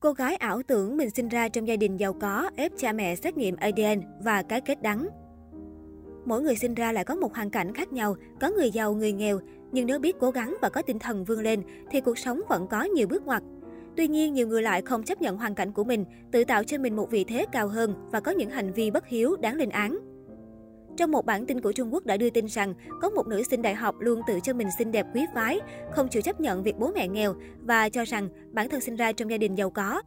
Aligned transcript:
Cô 0.00 0.12
gái 0.12 0.36
ảo 0.36 0.62
tưởng 0.62 0.96
mình 0.96 1.10
sinh 1.10 1.28
ra 1.28 1.48
trong 1.48 1.68
gia 1.68 1.76
đình 1.76 1.96
giàu 1.96 2.12
có, 2.12 2.50
ép 2.56 2.72
cha 2.76 2.92
mẹ 2.92 3.16
xét 3.16 3.36
nghiệm 3.36 3.56
ADN 3.56 4.00
và 4.24 4.42
cái 4.42 4.60
kết 4.60 4.82
đắng. 4.82 5.08
Mỗi 6.24 6.42
người 6.42 6.56
sinh 6.56 6.74
ra 6.74 6.92
lại 6.92 7.04
có 7.04 7.14
một 7.14 7.34
hoàn 7.34 7.50
cảnh 7.50 7.74
khác 7.74 7.92
nhau, 7.92 8.16
có 8.40 8.50
người 8.50 8.70
giàu, 8.70 8.94
người 8.94 9.12
nghèo, 9.12 9.40
nhưng 9.72 9.86
nếu 9.86 9.98
biết 9.98 10.16
cố 10.20 10.30
gắng 10.30 10.56
và 10.62 10.68
có 10.68 10.82
tinh 10.82 10.98
thần 10.98 11.24
vươn 11.24 11.40
lên 11.40 11.62
thì 11.90 12.00
cuộc 12.00 12.18
sống 12.18 12.40
vẫn 12.48 12.66
có 12.68 12.82
nhiều 12.82 13.06
bước 13.06 13.26
ngoặt. 13.26 13.42
Tuy 13.96 14.08
nhiên, 14.08 14.34
nhiều 14.34 14.46
người 14.46 14.62
lại 14.62 14.82
không 14.82 15.02
chấp 15.02 15.22
nhận 15.22 15.36
hoàn 15.36 15.54
cảnh 15.54 15.72
của 15.72 15.84
mình, 15.84 16.04
tự 16.32 16.44
tạo 16.44 16.64
cho 16.64 16.78
mình 16.78 16.96
một 16.96 17.10
vị 17.10 17.24
thế 17.24 17.46
cao 17.52 17.68
hơn 17.68 17.94
và 18.12 18.20
có 18.20 18.30
những 18.30 18.50
hành 18.50 18.72
vi 18.72 18.90
bất 18.90 19.06
hiếu 19.06 19.36
đáng 19.36 19.56
lên 19.56 19.68
án. 19.68 19.98
Trong 20.96 21.10
một 21.10 21.26
bản 21.26 21.46
tin 21.46 21.60
của 21.60 21.72
Trung 21.72 21.94
Quốc 21.94 22.06
đã 22.06 22.16
đưa 22.16 22.30
tin 22.30 22.46
rằng, 22.46 22.74
có 23.00 23.10
một 23.10 23.26
nữ 23.26 23.42
sinh 23.42 23.62
đại 23.62 23.74
học 23.74 23.94
luôn 23.98 24.20
tự 24.26 24.40
cho 24.40 24.52
mình 24.52 24.68
xinh 24.78 24.92
đẹp 24.92 25.06
quý 25.14 25.26
phái, 25.34 25.60
không 25.90 26.08
chịu 26.08 26.22
chấp 26.22 26.40
nhận 26.40 26.62
việc 26.62 26.78
bố 26.78 26.92
mẹ 26.94 27.08
nghèo 27.08 27.34
và 27.60 27.88
cho 27.88 28.04
rằng 28.04 28.28
bản 28.52 28.68
thân 28.68 28.80
sinh 28.80 28.96
ra 28.96 29.12
trong 29.12 29.30
gia 29.30 29.38
đình 29.38 29.54
giàu 29.54 29.70
có. 29.70 30.02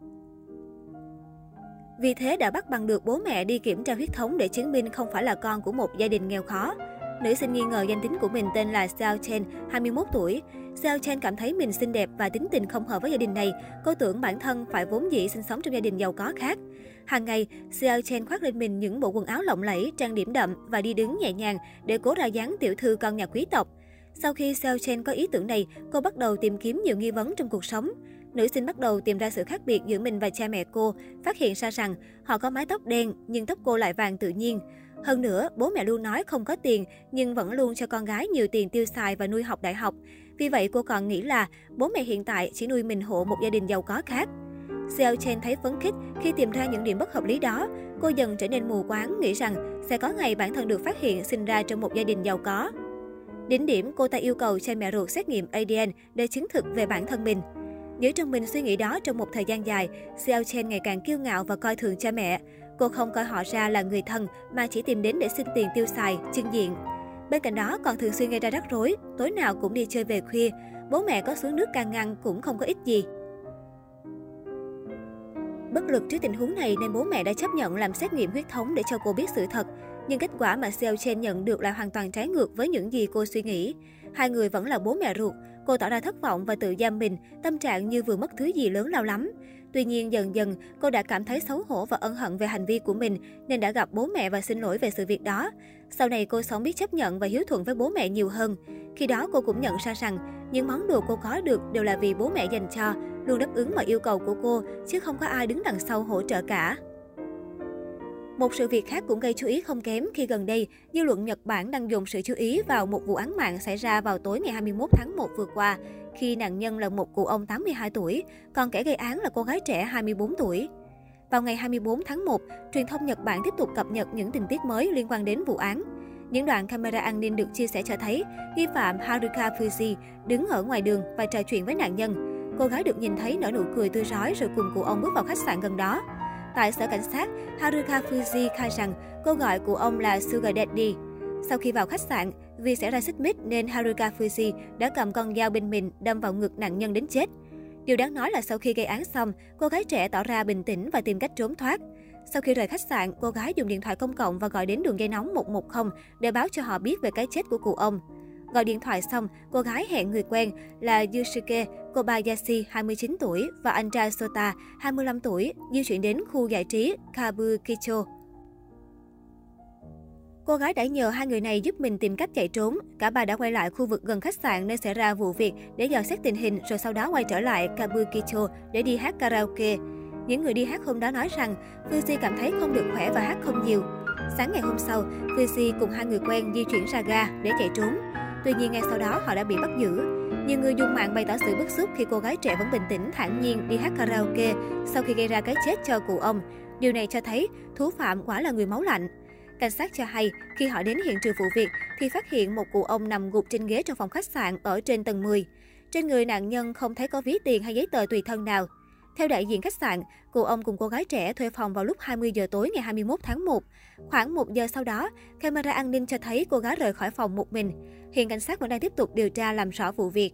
Vì 1.99 2.13
thế 2.13 2.38
đã 2.38 2.52
bắt 2.52 2.70
bằng 2.70 2.88
được 2.88 3.05
bố 3.05 3.17
mẹ 3.17 3.44
đi 3.44 3.59
kiểm 3.59 3.84
tra 3.84 3.95
huyết 3.95 4.13
thống 4.13 4.38
để 4.38 4.48
chứng 4.48 4.72
minh 4.72 4.89
không 4.89 5.08
phải 5.11 5.23
là 5.23 5.35
con 5.35 5.61
của 5.61 5.72
một 5.72 5.98
gia 5.98 6.08
đình 6.08 6.27
nghèo 6.27 6.44
khó. 6.44 6.75
Nữ 7.23 7.34
sinh 7.34 7.53
nghi 7.53 7.61
ngờ 7.61 7.86
danh 7.89 8.02
tính 8.02 8.17
của 8.22 8.27
mình 8.27 8.45
tên 8.55 8.72
là 8.72 8.88
Xiao 8.88 9.17
Chen, 9.17 9.44
21 9.70 10.08
tuổi. 10.11 10.41
Xiao 10.75 10.97
Chen 11.00 11.20
cảm 11.20 11.36
thấy 11.36 11.53
mình 11.53 11.72
xinh 11.72 11.91
đẹp 11.91 12.09
và 12.17 12.30
tính 12.30 12.47
tình 12.52 12.66
không 12.66 12.88
hợp 12.88 13.02
với 13.02 13.11
gia 13.11 13.17
đình 13.17 13.34
này. 13.34 13.52
Cô 13.86 13.95
tưởng 13.95 14.22
bản 14.22 14.39
thân 14.39 14.66
phải 14.72 14.86
vốn 14.86 15.11
dĩ 15.11 15.27
sinh 15.27 15.44
sống 15.44 15.61
trong 15.61 15.73
gia 15.73 15.80
đình 15.80 15.97
giàu 15.97 16.13
có 16.13 16.34
khác. 16.36 16.58
Hàng 17.05 17.25
ngày, 17.25 17.48
Xiao 17.71 18.02
Chen 18.02 18.25
khoác 18.25 18.43
lên 18.43 18.59
mình 18.59 18.80
những 18.80 18.99
bộ 18.99 19.09
quần 19.09 19.25
áo 19.25 19.41
lộng 19.41 19.63
lẫy, 19.63 19.91
trang 19.98 20.16
điểm 20.16 20.34
đậm 20.34 20.55
và 20.67 20.81
đi 20.81 20.94
đứng 20.94 21.17
nhẹ 21.20 21.34
nhàng 21.34 21.57
để 21.85 21.98
cố 21.98 22.16
ra 22.16 22.25
dáng 22.25 22.55
tiểu 22.59 22.75
thư 22.77 22.95
con 22.95 23.16
nhà 23.16 23.25
quý 23.25 23.45
tộc. 23.52 23.67
Sau 24.13 24.34
khi 24.34 24.53
Xiao 24.53 24.77
Chen 24.77 25.03
có 25.03 25.11
ý 25.11 25.27
tưởng 25.31 25.47
này, 25.47 25.67
cô 25.91 26.02
bắt 26.02 26.17
đầu 26.17 26.35
tìm 26.35 26.58
kiếm 26.58 26.81
nhiều 26.85 26.97
nghi 26.97 27.11
vấn 27.11 27.34
trong 27.38 27.49
cuộc 27.49 27.66
sống. 27.66 27.89
Nữ 28.34 28.47
sinh 28.47 28.66
bắt 28.66 28.80
đầu 28.80 28.99
tìm 28.99 29.17
ra 29.17 29.30
sự 29.30 29.44
khác 29.44 29.61
biệt 29.66 29.81
giữa 29.88 29.99
mình 29.99 30.20
và 30.20 30.30
cha 30.30 30.47
mẹ 30.47 30.63
cô, 30.71 30.95
phát 31.23 31.38
hiện 31.38 31.53
ra 31.55 31.71
rằng 31.71 31.95
họ 32.23 32.38
có 32.38 32.49
mái 32.49 32.66
tóc 32.66 32.85
đen 32.85 33.13
nhưng 33.27 33.45
tóc 33.45 33.59
cô 33.63 33.78
lại 33.78 33.94
vàng 33.94 34.17
tự 34.17 34.30
nhiên. 34.30 34.59
Hơn 35.03 35.22
nữa, 35.22 35.50
bố 35.58 35.69
mẹ 35.69 35.83
luôn 35.83 36.03
nói 36.03 36.23
không 36.28 36.45
có 36.45 36.56
tiền 36.56 36.85
nhưng 37.11 37.35
vẫn 37.35 37.52
luôn 37.52 37.75
cho 37.75 37.88
con 37.88 38.06
gái 38.06 38.28
nhiều 38.28 38.47
tiền 38.47 38.69
tiêu 38.69 38.85
xài 38.85 39.16
và 39.16 39.28
nuôi 39.28 39.44
học 39.44 39.61
đại 39.61 39.73
học. 39.73 39.95
Vì 40.38 40.50
vậy 40.50 40.69
cô 40.73 40.83
còn 40.83 41.08
nghĩ 41.08 41.22
là 41.22 41.47
bố 41.69 41.88
mẹ 41.88 42.03
hiện 42.03 42.23
tại 42.23 42.52
chỉ 42.53 42.67
nuôi 42.67 42.83
mình 42.83 43.02
hộ 43.02 43.23
một 43.23 43.38
gia 43.44 43.50
đình 43.50 43.66
giàu 43.66 43.81
có 43.81 44.02
khác. 44.06 44.30
Seo 44.89 45.16
Chen 45.16 45.42
thấy 45.42 45.56
phấn 45.64 45.80
khích 45.80 45.94
khi 46.22 46.31
tìm 46.31 46.52
ra 46.52 46.66
những 46.66 46.84
điểm 46.84 47.00
bất 47.00 47.14
hợp 47.14 47.23
lý 47.23 47.39
đó. 47.39 47.67
Cô 48.02 48.09
dần 48.09 48.38
trở 48.38 48.48
nên 48.48 48.67
mù 48.67 48.84
quáng, 48.84 49.20
nghĩ 49.20 49.34
rằng 49.34 49.81
sẽ 49.90 49.98
có 49.98 50.09
ngày 50.09 50.36
bản 50.36 50.53
thân 50.53 50.67
được 50.67 50.84
phát 50.86 51.02
hiện 51.02 51.23
sinh 51.23 51.45
ra 51.45 51.64
trong 51.64 51.81
một 51.81 51.94
gia 51.94 52.03
đình 52.03 52.23
giàu 52.23 52.38
có. 52.38 52.72
Đỉnh 53.48 53.66
điểm, 53.66 53.92
cô 53.95 54.08
ta 54.08 54.17
yêu 54.17 54.36
cầu 54.36 54.59
cha 54.59 54.73
mẹ 54.75 54.92
ruột 54.92 55.09
xét 55.09 55.30
nghiệm 55.30 55.48
ADN 55.52 55.92
để 56.16 56.28
chứng 56.28 56.45
thực 56.53 56.66
về 56.75 56.86
bản 56.86 57.08
thân 57.08 57.23
mình. 57.23 57.42
Giữ 58.00 58.12
trong 58.12 58.31
mình 58.31 58.48
suy 58.48 58.62
nghĩ 58.62 58.75
đó 58.75 59.00
trong 59.03 59.17
một 59.17 59.28
thời 59.34 59.45
gian 59.45 59.66
dài, 59.66 59.90
Seo 60.17 60.44
Chen 60.44 60.70
ngày 60.70 60.80
càng 60.84 61.02
kiêu 61.02 61.20
ngạo 61.20 61.44
và 61.44 61.56
coi 61.56 61.75
thường 61.75 61.95
cha 62.00 62.12
mẹ. 62.12 62.40
Cô 62.80 62.90
không 62.90 63.12
coi 63.14 63.23
họ 63.23 63.44
ra 63.45 63.70
là 63.70 63.81
người 63.81 64.02
thân 64.02 64.28
mà 64.56 64.68
chỉ 64.68 64.81
tìm 64.81 65.02
đến 65.02 65.20
để 65.20 65.28
xin 65.38 65.47
tiền 65.56 65.68
tiêu 65.75 65.86
xài, 65.86 66.18
trưng 66.34 66.53
diện. 66.53 66.75
Bên 67.30 67.42
cạnh 67.42 67.56
đó 67.56 67.78
còn 67.84 67.97
thường 67.97 68.14
xuyên 68.14 68.30
gây 68.30 68.40
ra 68.40 68.50
rắc 68.50 68.64
rối, 68.70 68.95
tối 69.18 69.31
nào 69.31 69.56
cũng 69.56 69.73
đi 69.73 69.86
chơi 69.90 70.03
về 70.03 70.22
khuya. 70.22 70.50
Bố 70.92 71.03
mẹ 71.03 71.22
có 71.22 71.36
xuống 71.36 71.56
nước 71.56 71.70
can 71.73 71.92
ngăn 71.92 72.16
cũng 72.23 72.42
không 72.42 72.58
có 72.58 72.66
ích 72.66 72.78
gì. 72.86 73.06
Bất 75.73 75.83
lực 75.83 76.03
trước 76.09 76.17
tình 76.21 76.33
huống 76.33 76.55
này 76.55 76.75
nên 76.81 76.93
bố 76.93 77.03
mẹ 77.03 77.23
đã 77.23 77.33
chấp 77.33 77.52
nhận 77.55 77.75
làm 77.75 77.93
xét 77.93 78.13
nghiệm 78.13 78.31
huyết 78.31 78.49
thống 78.49 78.75
để 78.75 78.83
cho 78.89 78.97
cô 79.03 79.13
biết 79.13 79.29
sự 79.35 79.45
thật. 79.52 79.67
Nhưng 80.07 80.19
kết 80.19 80.31
quả 80.39 80.55
mà 80.55 80.71
Seo 80.71 80.95
Chen 80.95 81.21
nhận 81.21 81.45
được 81.45 81.61
lại 81.61 81.73
hoàn 81.73 81.89
toàn 81.89 82.11
trái 82.11 82.27
ngược 82.27 82.55
với 82.55 82.67
những 82.67 82.93
gì 82.93 83.07
cô 83.13 83.25
suy 83.25 83.41
nghĩ. 83.41 83.73
Hai 84.13 84.29
người 84.29 84.49
vẫn 84.49 84.66
là 84.66 84.79
bố 84.79 84.94
mẹ 84.94 85.13
ruột. 85.17 85.33
Cô 85.67 85.77
tỏ 85.77 85.89
ra 85.89 85.99
thất 85.99 86.21
vọng 86.21 86.45
và 86.45 86.55
tự 86.55 86.75
giam 86.79 86.99
mình, 86.99 87.17
tâm 87.44 87.57
trạng 87.57 87.89
như 87.89 88.03
vừa 88.03 88.17
mất 88.17 88.31
thứ 88.38 88.45
gì 88.45 88.69
lớn 88.69 88.88
lao 88.88 89.03
lắm. 89.03 89.31
Tuy 89.73 89.85
nhiên 89.85 90.11
dần 90.11 90.35
dần, 90.35 90.55
cô 90.81 90.89
đã 90.89 91.03
cảm 91.03 91.25
thấy 91.25 91.39
xấu 91.39 91.63
hổ 91.67 91.85
và 91.85 91.97
ân 92.01 92.16
hận 92.16 92.38
về 92.38 92.47
hành 92.47 92.66
vi 92.66 92.79
của 92.79 92.94
mình 92.94 93.17
nên 93.47 93.59
đã 93.59 93.71
gặp 93.71 93.89
bố 93.91 94.05
mẹ 94.05 94.29
và 94.29 94.41
xin 94.41 94.61
lỗi 94.61 94.77
về 94.77 94.89
sự 94.89 95.05
việc 95.05 95.23
đó. 95.23 95.51
Sau 95.89 96.09
này 96.09 96.25
cô 96.25 96.41
sống 96.41 96.63
biết 96.63 96.75
chấp 96.75 96.94
nhận 96.94 97.19
và 97.19 97.27
hiếu 97.27 97.44
thuận 97.47 97.63
với 97.63 97.75
bố 97.75 97.89
mẹ 97.89 98.09
nhiều 98.09 98.29
hơn. 98.29 98.56
Khi 98.96 99.08
đó 99.08 99.28
cô 99.34 99.42
cũng 99.42 99.62
nhận 99.62 99.76
ra 99.86 99.94
rằng 99.94 100.18
những 100.52 100.68
món 100.68 100.88
đồ 100.88 101.02
cô 101.08 101.16
có 101.16 101.42
được 101.42 101.62
đều 101.72 101.84
là 101.84 101.98
vì 101.98 102.14
bố 102.14 102.30
mẹ 102.30 102.48
dành 102.52 102.68
cho, 102.76 102.94
luôn 103.26 103.40
đáp 103.40 103.56
ứng 103.56 103.72
mọi 103.76 103.86
yêu 103.86 104.00
cầu 104.00 104.20
của 104.20 104.36
cô 104.44 104.62
chứ 104.88 105.00
không 105.00 105.18
có 105.18 105.26
ai 105.26 105.48
đứng 105.48 105.64
đằng 105.64 105.80
sau 105.80 106.04
hỗ 106.04 106.22
trợ 106.22 106.42
cả. 106.42 106.78
Một 108.38 108.54
sự 108.54 108.68
việc 108.68 108.88
khác 108.88 109.04
cũng 109.08 109.20
gây 109.20 109.34
chú 109.34 109.48
ý 109.48 109.62
không 109.62 109.81
kém 109.81 110.06
khi 110.14 110.28
gần 110.28 110.46
đây, 110.46 110.68
dư 110.94 111.04
luận 111.04 111.26
Nhật 111.26 111.40
Bản 111.46 111.72
đang 111.72 111.92
dùng 111.92 112.06
sự 112.06 112.22
chú 112.22 112.34
ý 112.38 112.62
vào 112.68 112.86
một 112.86 113.06
vụ 113.06 113.16
án 113.16 113.38
mạng 113.38 113.59
xảy 113.59 113.76
ra 113.76 114.02
vào 114.02 114.18
tối 114.18 114.40
ngày 114.40 114.52
21 114.52 114.90
tháng 114.92 115.16
1 115.16 115.30
vừa 115.38 115.46
qua, 115.54 115.78
khi 116.16 116.36
nạn 116.36 116.60
nhân 116.60 116.78
là 116.78 116.90
một 116.90 117.14
cụ 117.14 117.25
ông 117.25 117.46
82 117.46 117.90
tuổi, 117.90 118.24
còn 118.54 118.72
kẻ 118.72 118.84
gây 118.84 118.96
án 118.96 119.20
là 119.20 119.30
cô 119.34 119.44
gái 119.44 119.60
trẻ 119.60 119.84
24 119.84 120.36
tuổi. 120.38 120.70
Vào 121.31 121.42
ngày 121.42 121.56
24 121.56 122.04
tháng 122.06 122.25
1, 122.25 122.42
truyền 122.74 122.88
thông 122.88 123.06
Nhật 123.06 123.24
Bản 123.24 123.42
tiếp 123.44 123.54
tục 123.58 123.70
cập 123.75 123.92
nhật 123.92 124.08
những 124.14 124.31
tình 124.31 124.46
tiết 124.50 124.60
mới 124.68 124.92
liên 124.92 125.08
quan 125.08 125.25
đến 125.25 125.44
vụ 125.44 125.56
án. 125.56 125.84
Những 126.33 126.45
đoạn 126.45 126.67
camera 126.67 126.99
an 126.99 127.19
ninh 127.19 127.35
được 127.35 127.47
chia 127.53 127.67
sẻ 127.67 127.81
cho 127.85 127.95
thấy, 127.97 128.23
nghi 128.55 128.67
phạm 128.73 128.99
Haruka 128.99 129.49
Fuji 129.49 129.95
đứng 130.27 130.47
ở 130.47 130.63
ngoài 130.63 130.81
đường 130.81 131.01
và 131.17 131.25
trò 131.25 131.44
chuyện 131.44 131.66
với 131.66 131.75
nạn 131.75 131.95
nhân. 131.95 132.16
Cô 132.59 132.67
gái 132.67 132.83
được 132.83 132.97
nhìn 132.97 133.16
thấy 133.17 133.38
nở 133.38 133.51
nụ 133.51 133.63
cười 133.75 133.89
tươi 133.89 134.05
rói 134.05 134.33
rồi 134.33 134.49
cùng 134.55 134.71
cụ 134.75 134.81
ông 134.81 135.01
bước 135.01 135.09
vào 135.16 135.23
khách 135.23 135.38
sạn 135.38 135.59
gần 135.59 135.77
đó. 135.77 136.01
Tại 136.55 136.71
sở 136.71 136.88
cảnh 136.88 137.03
sát, 137.03 137.29
Haruka 137.59 138.01
Fuji 138.01 138.49
khai 138.57 138.69
rằng 138.69 138.94
cô 139.25 139.33
gọi 139.33 139.59
cụ 139.59 139.75
ông 139.75 139.99
là 139.99 140.19
Sugar 140.19 140.55
Daddy. 140.55 140.95
Sau 141.49 141.57
khi 141.57 141.71
vào 141.71 141.85
khách 141.85 142.01
sạn, 142.01 142.31
vì 142.57 142.75
xảy 142.75 142.91
ra 142.91 143.01
xích 143.01 143.19
mích 143.19 143.38
nên 143.39 143.67
Haruka 143.67 144.11
Fuji 144.19 144.53
đã 144.77 144.89
cầm 144.89 145.11
con 145.11 145.35
dao 145.35 145.50
bên 145.50 145.69
mình 145.69 145.91
đâm 146.00 146.19
vào 146.19 146.33
ngực 146.33 146.57
nạn 146.57 146.77
nhân 146.77 146.94
đến 146.94 147.07
chết. 147.07 147.29
Điều 147.85 147.97
đáng 147.97 148.13
nói 148.13 148.31
là 148.31 148.41
sau 148.41 148.57
khi 148.57 148.73
gây 148.73 148.85
án 148.85 149.05
xong, 149.05 149.33
cô 149.57 149.67
gái 149.67 149.83
trẻ 149.83 150.07
tỏ 150.07 150.23
ra 150.23 150.44
bình 150.44 150.63
tĩnh 150.63 150.89
và 150.94 151.01
tìm 151.01 151.19
cách 151.19 151.31
trốn 151.35 151.55
thoát. 151.55 151.81
Sau 152.25 152.41
khi 152.41 152.53
rời 152.53 152.67
khách 152.67 152.81
sạn, 152.81 153.11
cô 153.22 153.31
gái 153.31 153.53
dùng 153.56 153.67
điện 153.67 153.81
thoại 153.81 153.95
công 153.95 154.13
cộng 154.13 154.39
và 154.39 154.47
gọi 154.47 154.66
đến 154.66 154.84
đường 154.84 155.00
dây 155.00 155.07
nóng 155.09 155.34
110 155.34 155.84
để 156.19 156.31
báo 156.31 156.47
cho 156.51 156.61
họ 156.61 156.79
biết 156.79 156.95
về 157.01 157.09
cái 157.16 157.28
chết 157.31 157.41
của 157.50 157.57
cụ 157.57 157.73
ông. 157.73 158.00
Gọi 158.53 158.66
điện 158.66 158.79
thoại 158.79 159.01
xong, 159.01 159.28
cô 159.51 159.61
gái 159.61 159.85
hẹn 159.89 160.11
người 160.11 160.23
quen 160.23 160.51
là 160.79 161.06
Yusuke 161.13 161.66
Kobayashi, 161.94 162.66
29 162.69 163.16
tuổi 163.19 163.50
và 163.63 163.72
anh 163.72 163.89
trai 163.89 164.12
Sota, 164.12 164.53
25 164.79 165.19
tuổi, 165.19 165.53
di 165.73 165.83
chuyển 165.83 166.01
đến 166.01 166.17
khu 166.31 166.47
giải 166.47 166.63
trí 166.63 166.95
Kabukicho. 167.13 168.06
Cô 170.45 170.57
gái 170.57 170.73
đã 170.73 170.85
nhờ 170.85 171.09
hai 171.09 171.28
người 171.28 171.41
này 171.41 171.62
giúp 171.62 171.75
mình 171.79 171.97
tìm 171.97 172.16
cách 172.16 172.29
chạy 172.33 172.47
trốn. 172.47 172.78
Cả 173.00 173.09
ba 173.09 173.25
đã 173.25 173.35
quay 173.35 173.51
lại 173.51 173.69
khu 173.69 173.85
vực 173.85 174.03
gần 174.03 174.22
khách 174.22 174.35
sạn 174.35 174.67
nơi 174.67 174.78
xảy 174.78 174.94
ra 174.94 175.13
vụ 175.13 175.31
việc 175.31 175.53
để 175.78 175.85
dò 175.85 176.03
xét 176.03 176.19
tình 176.23 176.35
hình 176.35 176.59
rồi 176.69 176.79
sau 176.79 176.94
đó 176.94 177.09
quay 177.12 177.23
trở 177.23 177.39
lại 177.39 177.67
Kabukicho 177.78 178.47
để 178.73 178.81
đi 178.81 178.97
hát 178.97 179.16
karaoke. 179.19 179.78
Những 180.28 180.44
người 180.44 180.53
đi 180.53 180.66
hát 180.66 180.81
hôm 180.85 181.00
đó 181.00 181.11
nói 181.11 181.29
rằng 181.38 181.56
Fuji 181.91 182.17
cảm 182.22 182.38
thấy 182.38 182.51
không 182.59 182.73
được 182.73 182.85
khỏe 182.94 183.11
và 183.13 183.22
hát 183.22 183.38
không 183.41 183.66
nhiều. 183.66 183.84
Sáng 184.38 184.51
ngày 184.51 184.61
hôm 184.61 184.79
sau, 184.79 185.03
Fuji 185.28 185.79
cùng 185.79 185.91
hai 185.91 186.06
người 186.06 186.19
quen 186.28 186.51
di 186.53 186.63
chuyển 186.63 186.85
ra 186.85 187.01
ga 187.01 187.28
để 187.44 187.51
chạy 187.59 187.69
trốn. 187.75 187.97
Tuy 188.45 188.53
nhiên 188.53 188.72
ngay 188.72 188.81
sau 188.89 188.97
đó 188.97 189.22
họ 189.25 189.35
đã 189.35 189.44
bị 189.44 189.56
bắt 189.56 189.69
giữ. 189.79 190.01
Nhiều 190.47 190.59
người 190.59 190.75
dùng 190.78 190.94
mạng 190.94 191.13
bày 191.13 191.25
tỏ 191.25 191.33
sự 191.45 191.56
bức 191.56 191.69
xúc 191.69 191.89
khi 191.97 192.06
cô 192.09 192.19
gái 192.19 192.38
trẻ 192.38 192.56
vẫn 192.59 192.67
bình 192.72 192.81
tĩnh, 192.89 193.12
thản 193.13 193.41
nhiên 193.41 193.67
đi 193.69 193.78
hát 193.78 193.91
karaoke 193.97 194.53
sau 194.85 195.03
khi 195.03 195.13
gây 195.13 195.28
ra 195.28 195.41
cái 195.41 195.56
chết 195.66 195.79
cho 195.85 196.00
cụ 196.00 196.17
ông. 196.17 196.41
Điều 196.79 196.94
này 196.94 197.07
cho 197.07 197.22
thấy 197.22 197.47
thú 197.75 197.89
phạm 197.97 198.23
quả 198.23 198.41
là 198.41 198.51
người 198.51 198.66
máu 198.66 198.81
lạnh. 198.81 199.07
Cảnh 199.59 199.72
sát 199.72 199.91
cho 199.94 200.06
hay, 200.06 200.31
khi 200.57 200.67
họ 200.67 200.83
đến 200.83 200.97
hiện 201.06 201.17
trường 201.23 201.35
vụ 201.39 201.45
việc 201.56 201.69
thì 202.00 202.09
phát 202.09 202.29
hiện 202.29 202.56
một 202.56 202.63
cụ 202.73 202.83
ông 202.83 203.09
nằm 203.09 203.31
gục 203.31 203.45
trên 203.50 203.67
ghế 203.67 203.83
trong 203.83 203.97
phòng 203.97 204.09
khách 204.09 204.25
sạn 204.25 204.57
ở 204.63 204.81
trên 204.81 205.03
tầng 205.03 205.23
10. 205.23 205.45
Trên 205.91 206.07
người 206.07 206.25
nạn 206.25 206.50
nhân 206.50 206.73
không 206.73 206.95
thấy 206.95 207.07
có 207.07 207.22
ví 207.22 207.39
tiền 207.44 207.63
hay 207.63 207.75
giấy 207.75 207.88
tờ 207.91 208.06
tùy 208.09 208.22
thân 208.25 208.45
nào. 208.45 208.67
Theo 209.16 209.28
đại 209.28 209.46
diện 209.46 209.62
khách 209.62 209.74
sạn, 209.74 210.01
cụ 210.31 210.44
ông 210.44 210.62
cùng 210.62 210.78
cô 210.78 210.88
gái 210.88 211.06
trẻ 211.06 211.34
thuê 211.34 211.50
phòng 211.50 211.74
vào 211.74 211.85
lúc 211.85 211.97
20 212.00 212.31
giờ 212.31 212.47
tối 212.51 212.72
ngày 212.74 212.84
21 212.84 213.19
tháng 213.24 213.46
1. 213.46 213.63
Khoảng 214.09 214.34
1 214.34 214.53
giờ 214.53 214.68
sau 214.68 214.84
đó, 214.84 215.09
camera 215.40 215.72
an 215.72 215.91
ninh 215.91 216.06
cho 216.06 216.18
thấy 216.18 216.46
cô 216.50 216.59
gái 216.59 216.75
rời 216.75 216.94
khỏi 216.94 217.12
phòng 217.12 217.35
một 217.35 217.53
mình. 217.53 217.72
Hiện 218.13 218.29
cảnh 218.29 218.40
sát 218.40 218.59
vẫn 218.59 218.69
đang 218.69 218.79
tiếp 218.79 218.94
tục 218.96 219.16
điều 219.16 219.29
tra 219.29 219.53
làm 219.53 219.69
rõ 219.69 219.91
vụ 219.91 220.09
việc. 220.09 220.34